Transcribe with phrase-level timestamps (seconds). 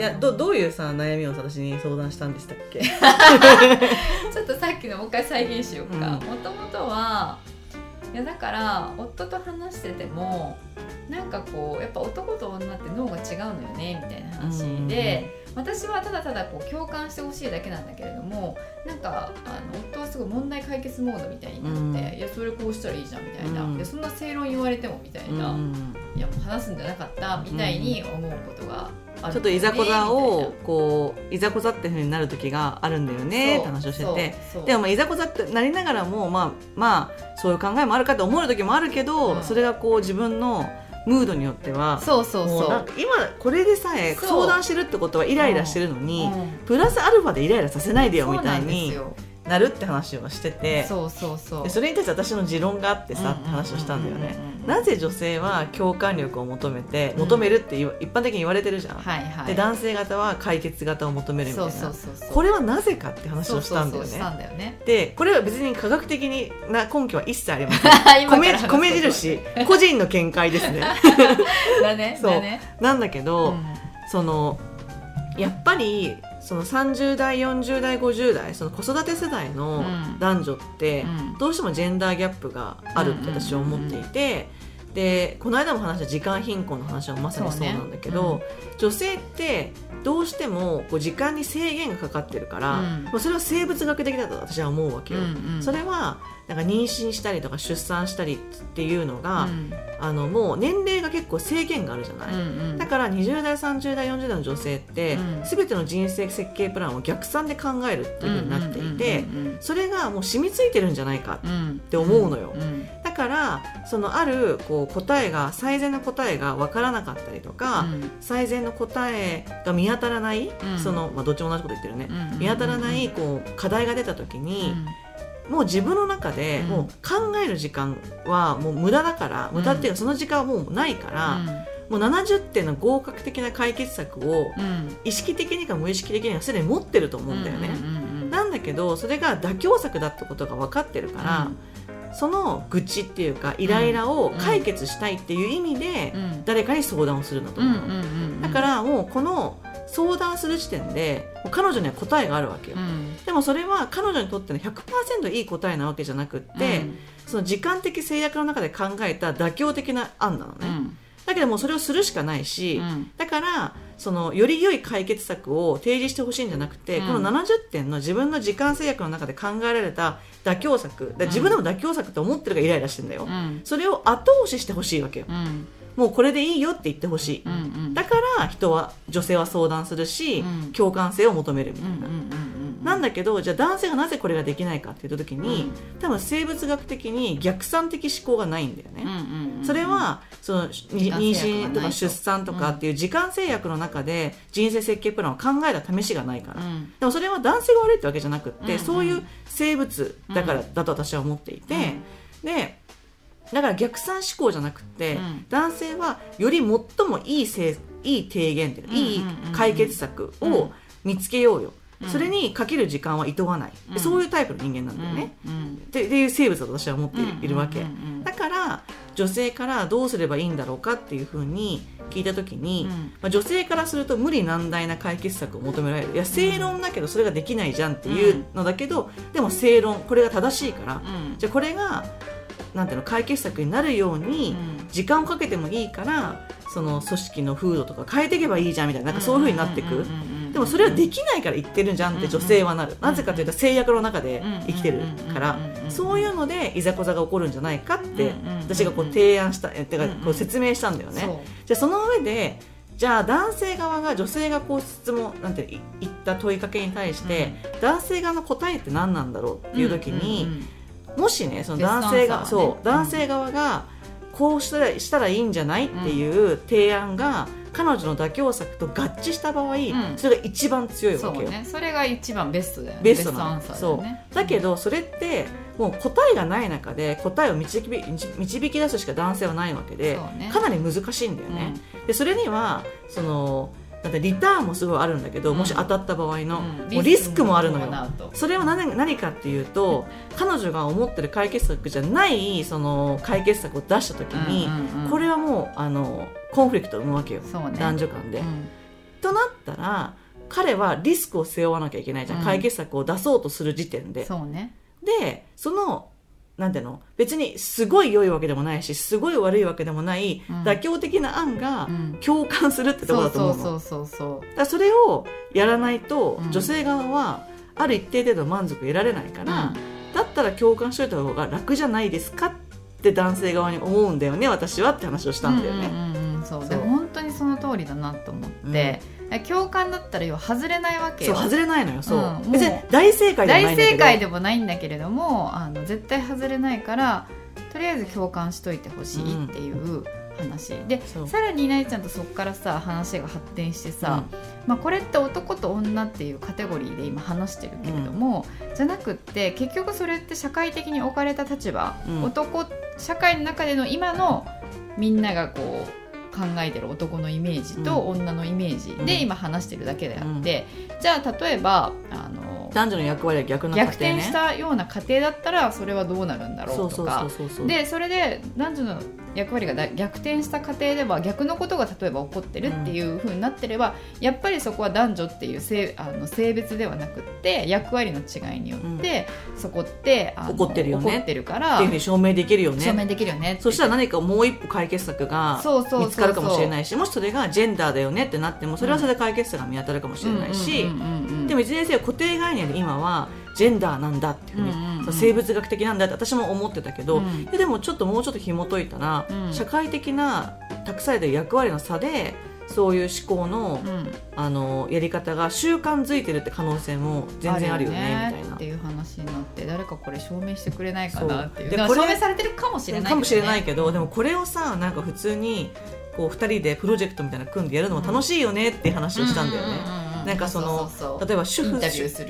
[0.00, 2.80] いや、ど、どういうさ、悩みを私に相談したんでしたっけ？
[4.32, 6.06] ちょっとさっきのもう一回再現しようか。
[6.06, 6.12] うん。
[6.26, 7.36] もともとは、
[8.14, 10.56] いやだから、夫と話してても、
[11.10, 22.18] なんかこう、やっぱ男と女って脳が違うのよね、みたいな話で、私はただただこう共感してほしいだけなんだけれどもなんかあの夫はすごい問題解決モードみたいになって、うん。
[22.18, 23.76] いやそれこうしたらいいじゃんみたいな、うん。
[23.76, 25.94] いやそんな正論言われてもみたいな、うん。
[26.16, 28.90] いやもう話すんじゃなかったみたいに思うことが
[29.22, 34.64] ある、ちょっといざこざみを、こう、いざこざってふうになる時があるんだよね、なって話をしてて。
[34.64, 40.68] でもまあいざこざってなりながらもまあまあそういう考えもあるかと思う時もあるけど、うんそれがこう自分の
[41.06, 42.86] ムードによってはそうそうそう。
[42.96, 46.48] 今これでさえ相談してるってことはイライラしてるのに、うん。
[46.66, 49.16] プラスアルファでイライラさせないでよみたいそうなんですによ
[49.50, 51.62] なるって話をしててそうそうそう。
[51.64, 54.36] でそれに対して私の持論があってさって話をしたんだよね。
[54.64, 57.18] なぜ女性は共感力を求めてうん。
[57.22, 59.46] 求めるって言わ一般的に言われてるじゃん、はいはい。
[59.48, 62.32] で男性型は解決型を求めるみたいそなうそうそうそう。
[62.32, 64.78] これはなぜかって話をしたんだよね。
[64.86, 67.90] でこれは別に科学的にな根拠は一切ありません。
[68.30, 69.40] 米 米印。
[69.66, 70.80] 個人の見解ですね。
[71.82, 72.30] だねそう。
[72.30, 72.60] だね。
[72.80, 73.64] なんだけど、うん。
[74.12, 74.60] その
[75.36, 80.18] やっぱりその30代40代50代その子育て世代のうん。
[80.18, 81.38] 男女って、うん。
[81.38, 84.48] どうしてもジェンダーギャップがあるって私は思っていて、
[84.94, 93.04] でこの間も話した時間貧困の話はまさにそうなんだけど、そうね女性ってどうしてもこう時間に制限がかかってるから、うん。
[93.04, 95.20] まあそれは生物学的だと私は思うわけよ。
[95.20, 95.62] うんうん。
[95.62, 96.18] それは
[96.48, 98.38] なんか妊娠したりとか出産したりっ
[98.74, 99.72] ていうのが、うん。
[100.00, 102.78] あのもう年齢が結構制限があるじゃない、うんうん。
[102.78, 105.42] だから20代30代40代の女性って、うん。
[105.44, 118.10] 全ての人生設計プランを逆算で考えるっていうふうになっていてうんそれがもう染みついてるんじゃないかうんうんって思うのよんだからそのあるこう答えが最善の答えが分からなかったりとか、うん。
[118.20, 120.78] 最善の答えが見当たらない、うん。
[120.78, 124.86] そのまあ、どっちも同じこと言ってるね、うん見当たらないこう課題が出た時うに、ん。
[125.52, 126.68] もう自分の中でうん。
[126.68, 131.38] もう考える時間はもう無駄だから、無駄っていうかその時間はもうないから、
[131.88, 134.96] もう70点の合格的な解決策をうん。
[135.02, 137.70] 意識的にか無意識的にはすでに持ってると思うんだよね。
[137.70, 141.50] うんうんうんなんだけどそれが妥協策だってことが分かってるから、
[142.12, 146.44] その愚痴っていうかイライラを解決したいっていう意味で、うん。
[146.44, 153.16] 誰かに相談をするんだとうん思うだからもうこの相談する時点で彼女には答えがあるわけよ、うん。
[153.24, 156.86] でもそれは彼女にとっての100%いい答えなわけじゃなくって、
[157.26, 160.96] その時間的制約の中で考えた妥協的な案なのね、うん。
[161.26, 167.06] だけどもうそれをするしかないし、うんだからそのより良い解決策を提示してほしいんじゃなくて、うん。
[167.08, 173.60] この70点の自分の時間制約の中で考えられた妥協策自分でも妥協策と思ってるからイライラしてんだよ、うん。
[173.62, 175.26] それを後押ししてほしいわけよ。
[175.28, 175.68] うん。
[175.96, 177.56] もうこれでいいよって言ってほしい、うんう
[177.90, 177.94] ん。
[177.94, 180.72] だから人は女性は相談するし、うん。
[180.72, 182.14] 共感性を求めるみたいな、うんうんうん
[182.54, 185.70] うんなんだけどじゃあ男性がなぜこれができないかって言った時に、
[186.00, 189.04] 多分生物学的に逆算的思考がないんだよね、
[189.64, 196.92] それはその妊娠とか出産とかっていう時間制約の中で人生設計プランを考えた試しがないから、うん。
[196.98, 201.94] でもそれは男性が悪いってわけじゃなくって、うんそういう生物だからだと私は思っていて、
[202.42, 202.78] で
[203.52, 205.46] だから逆算思考じゃなくって、うん。
[205.50, 210.52] 男性はより最もいいせいい提言っていうか、いい解決策うん。
[210.54, 210.72] を
[211.04, 211.74] 見つけようよ、うん
[212.08, 214.00] それにかける時間はいとわない、でうん。
[214.00, 215.74] そういうタイプの人間なんだよね、うん。
[215.74, 218.82] ってっていう生物だと私は思っているわけ、うんうんうんだから
[219.14, 223.12] 女性からどうすればいいんだろうかっていうふうに聞いた時に、うん。
[223.20, 226.14] まあ、女性からすると無理難題な解決策を求められる。
[226.14, 230.98] いや正論だけどそれができないじゃんっていうのだけど、でも正論これが正しいから、う
[231.34, 231.38] ん。
[231.38, 232.04] じゃあこれが
[232.74, 234.88] なんていうの解決策になるようにうん。
[234.90, 240.06] 時間をかけてもいいからその組織の風土とか変えていけばいいじゃんみたいななんかそういうふうになっていく。
[240.60, 245.00] でもそれはできないから言ってるんじゃんって女性はなる、なぜかというと制約の中で生きてる
[245.32, 245.58] から、
[245.88, 252.60] そういうのでいざこざが起こるんじゃないかって私がこう提案したえてかこう説明したんだよね、じゃあその上で
[252.98, 260.62] じゃあ男性側が女性がこう質問なんてい言った問いかけに対して、男性側の答えって何なんだろうっていう時に、
[261.16, 263.86] もしねその男性が、そう男性側が
[264.34, 270.14] こうしたらしたらいいんじゃないっていう提案が彼女の妥協策と合致した場合、ん。
[270.16, 271.64] それが一番強いわけよ、ね。
[271.70, 273.02] それが一番ベストだよね。
[273.02, 273.46] ベストなの。
[273.46, 274.34] アンサーだそう。
[274.34, 275.46] だけどそれって
[275.78, 280.50] もう答えがない中で答えを導き導き出すしか男性はないわけで、ね。
[280.52, 281.74] かなり難しいんだよね、
[282.06, 283.70] でそれにはその
[284.02, 285.58] だってリターンもすごいあるんだけど、うん。
[285.58, 286.94] もし当たった場合の、うん。
[286.94, 287.90] もうリスクもあるのよ。
[288.32, 290.06] それは何何かっていうと
[290.36, 295.10] 彼女が思ってる解決策じゃないその解決策を出した時に、うんうんうん。
[295.10, 297.48] これはもうあのコンフリクトを生むわけよ、ね。
[297.78, 298.38] 男女間で。
[298.38, 298.68] うん。
[299.20, 300.14] となったら
[300.48, 302.42] 彼はリスクを背負わなきゃいけないじゃん。
[302.42, 304.24] 解決策を出そうとする時点で。
[304.24, 304.74] そうね。
[305.02, 306.09] でその
[306.60, 307.00] なんていうの？
[307.16, 310.62] 別にすごい良いわけでもないしすごい悪いわけでもない、うん。
[310.62, 312.18] 妥協的な案がうん。
[312.20, 313.62] 共感するってところだと思うの。
[313.62, 316.52] そうそうそうだからそれをやらないと、うん。
[316.52, 319.72] 女性側はある一定程度満足得られないから、
[320.14, 322.52] だったら共感しといた方が楽じゃないですかっ
[323.02, 325.86] て男性側に思うんだよね私はって話をしたんだよね。
[325.86, 326.44] うんうんうんうん。
[326.44, 326.60] そう。
[326.62, 329.00] 本当にその通りだなと思って、
[329.38, 331.34] 共感だったら要は外れないわけよ。
[331.36, 333.90] そう外れないのよそう、うん別に大正解ではない大んだけど。
[333.92, 337.26] 正解でもないんだけれどもあの絶対外れないから
[337.72, 340.04] とりあえず共感しといてほしいっていう
[340.38, 341.28] 話、でそう。
[341.28, 344.24] さらにないちゃんとそこからさ話が発展してさ、
[344.66, 352.24] まあ、これって男と女っていうカテゴリーで今話してるけれども、じゃなくって結局それって社会的に置かれた立場、うん。
[352.24, 352.66] 男
[352.98, 354.46] 社会の中での今の
[354.96, 355.99] みんながこう
[356.30, 359.06] 考えてる男のイメージと女のイメージうん。
[359.06, 360.66] で今話してるだけであって、
[361.00, 367.26] じゃあ例えばあの男女の役割は逆な家庭逆ね転したような家庭だったらそれはどうなるんだろそうとか
[367.66, 369.02] でそれで男女の
[369.34, 381.04] 役割がだ逆転した家庭では逆のことが例えば起こってるっていう風になってれば、やっぱりそこは男女っていう性あの性別ではなくって役割の違いによって、そこって起こってるよね。
[381.04, 385.60] 起こってるからっていうふうに証明できるよ証ね明できるよねそしたら何かもう一歩解決策が
[385.98, 390.84] 見つかるかもしれないしもしそれがジェンダーだよねってなってもそれはそれで解決策が見当たるかもしれないし、
[391.46, 393.28] でも一年生は固定概念で今は
[393.60, 395.12] ジェンダーなんだっていうふうに、うんうんうん。
[395.12, 397.42] 生物学的なんだって私も思ってたけど、うん。
[397.42, 399.52] いやでもちょっともうちょっと紐解いたら、うん。
[399.52, 402.32] 社会的な託されてる役割の差で
[402.68, 404.08] そういう思考の,、うん。
[404.34, 408.54] あのやり方が習慣づいてるって可能性も全然あるよねみたいな。
[408.54, 411.70] っていう話になって誰かこれ証明してくれないかなっていう。
[411.70, 413.10] でこれ証明されてるかもしれないね。
[413.10, 415.70] かもしれないけどでもこれをさなんか普通に
[416.16, 419.68] こう2人でプロジェクトみたいなの組んでやるのも楽しいよねっていう話をしたんだよね。
[419.68, 420.90] うううなんかその
[421.26, 421.80] 例えば主婦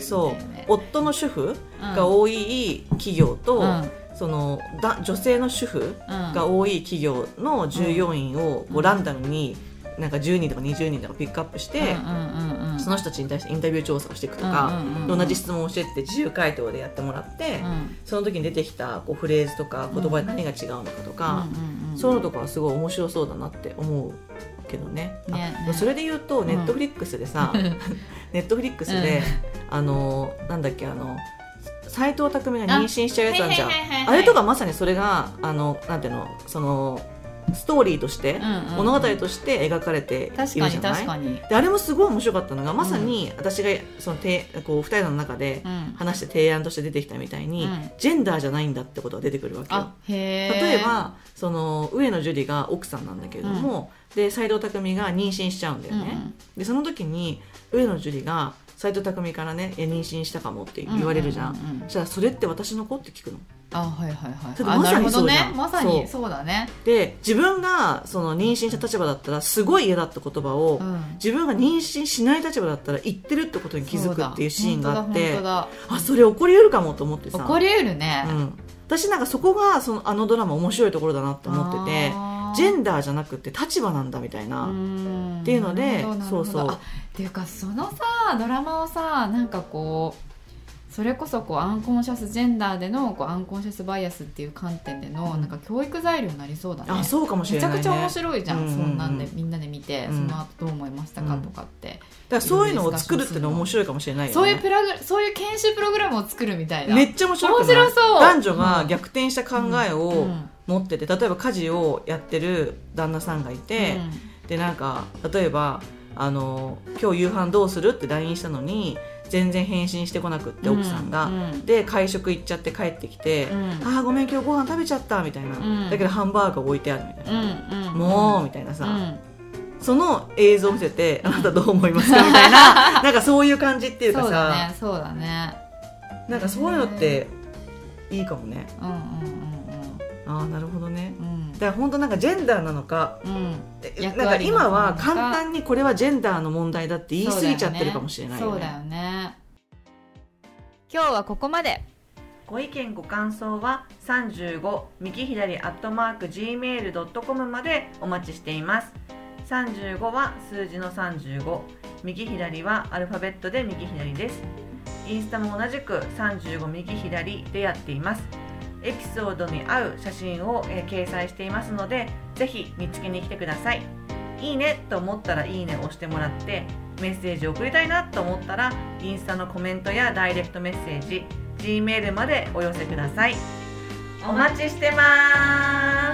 [0.00, 0.34] そう。
[0.68, 1.94] 夫の主婦うん。
[1.94, 3.90] が多い企業と、うん。
[4.14, 6.32] そのだ女性の主婦うん。
[6.32, 9.56] が多い企業の従業員をこうランダムに
[9.98, 11.96] なんか10人とか20人とかピックアップして、
[12.78, 17.96] その人たちに対してインタビュー調査をしていくとか、同じ質問をしてって自由回答でやってもらって、うん。
[18.04, 21.48] その時に出てきたこうフレーズとか言葉で何が違うのかとか、
[21.96, 24.12] そういうのとかはすごい面白そうだなって思う
[24.68, 25.20] けどね。
[25.30, 25.72] あねね。
[25.72, 26.46] それで言うとん。
[26.46, 27.52] ネットフリックスでさ、
[28.32, 29.22] ネットフリックスで、
[29.70, 31.16] あのなんだっけあの
[31.88, 33.70] 斎藤工が妊娠しちゃうやつあるじゃん。
[34.08, 37.00] あれとかまさにそれがあのなんていうのその
[37.54, 38.76] ストーリーとして、うんうんうん。
[38.84, 40.80] 物語として描かれているじゃない？
[40.80, 45.94] 確かにであれもすごい面白かったのがまさに私がそのてこう2人の中でうん。
[45.98, 47.90] 話して提案として出てきたみたいに、うん。
[47.98, 49.88] ジェンダーじゃないんだってことが出てくるわけよ。
[50.06, 61.88] 例えばその上野樹里が奥さんなんだけれども、で斎藤工が妊娠しちゃうんだよね、うんでその時に上野樹里が斎藤工からね妊娠したかもって言われるじゃん,、うんうんうんうん。
[61.88, 63.38] そしたらそれって私の子って聞くの。
[63.70, 64.34] あはいはいはい。
[64.42, 66.68] まさにあなるほどそうねまさにそそうだね。
[66.84, 71.04] で自分がその妊娠した立場だったらすごい嫌だった言葉を、うん。
[71.14, 75.38] 自分が妊娠しない立場だったら言ってるってことに気づくっていうシーンがあって
[75.88, 85.40] あそれ起こりうるかもと思ってさ起こりうるね、うん、私なんかそこがそのあのドラマ面白いところだなって思っててジェンダーじゃなくて立場なんだみたいな、ん。
[85.40, 86.70] っていうのでそうそう。
[86.70, 86.78] あっ
[87.14, 90.22] ていうかそのさドラマをさなんかこう
[90.90, 95.40] それこそこうアンコンシャスジェンダーでのこうアンコンシャスバイアスっていう観点での、うん。
[95.40, 96.90] なんか教育材料になりそうだね。
[96.90, 99.18] あそうかもしれない、ね、めちゃくちゃ面白いじゃん、うんうんうんそんなん。
[99.18, 102.00] でみんなで見て、うんその後どう思いましたかとかって、だか
[102.30, 104.34] らそういうのを作るっていうのは面白いかもしれないよね。
[104.34, 107.52] そういうプラグそういう研修プログラムを作るみたいなめっちゃ面白い？
[107.60, 108.20] 面白そう。
[108.20, 113.96] 男女が逆転した考えうをん持ってて例えば家事をやってる旦那さんがいて、
[114.46, 115.80] でなんか例えば
[116.14, 118.96] あの「今日夕飯どうする?」って LINE したのに
[119.28, 123.70] 全然返信してこなくって奥さんが、うんで会食行っちゃって帰ってきて「うん。
[123.96, 125.90] あーごめん今日ご飯食べちゃった」みたいな、ん。
[125.90, 127.94] だけどハンバーガー置いてあるみたいな、うんうん。
[127.94, 129.18] もうみたいなさ、うん。
[129.80, 133.02] その映像を見せて「あなたどう思いますか?」みたいな。
[133.02, 135.54] なんかそういう感じっていうかそうださ、ねそうだね。
[136.28, 137.26] なんかそういうのって
[138.10, 138.66] いいかもね。
[138.80, 138.96] うんうんう
[139.44, 139.47] ん
[140.28, 141.14] ああなるほどね。
[141.18, 141.26] うん。
[141.26, 143.52] うんだから本当なんかジェンダーなのかうん。
[144.00, 148.52] なんか今は簡単にこれはジェンダーの問題だって言い過ぎちゃってるかもしれないよね。
[148.52, 149.38] そうだよね。
[150.92, 151.82] 今日はここまで。
[152.46, 158.92] ご意見ご感想は35右左アットマーク gmail.com までお待ちしています。
[159.48, 161.60] 35は数字の35
[162.04, 164.68] 右左はアルファベットで右左です。
[165.08, 168.22] インスタも同じく35右左でやっています
[168.88, 173.82] エピソードに合う写真を、えー掲載していますのでぜひ見つけに来てください。
[174.40, 176.64] いいねと思ったらいいねを押してもらって
[177.00, 181.26] メッセージを送りたいなと思ったらインスタのコメントやダイレクトメッセージ
[181.58, 183.34] Gmail までお寄せください。
[184.28, 186.07] お待ちしてます。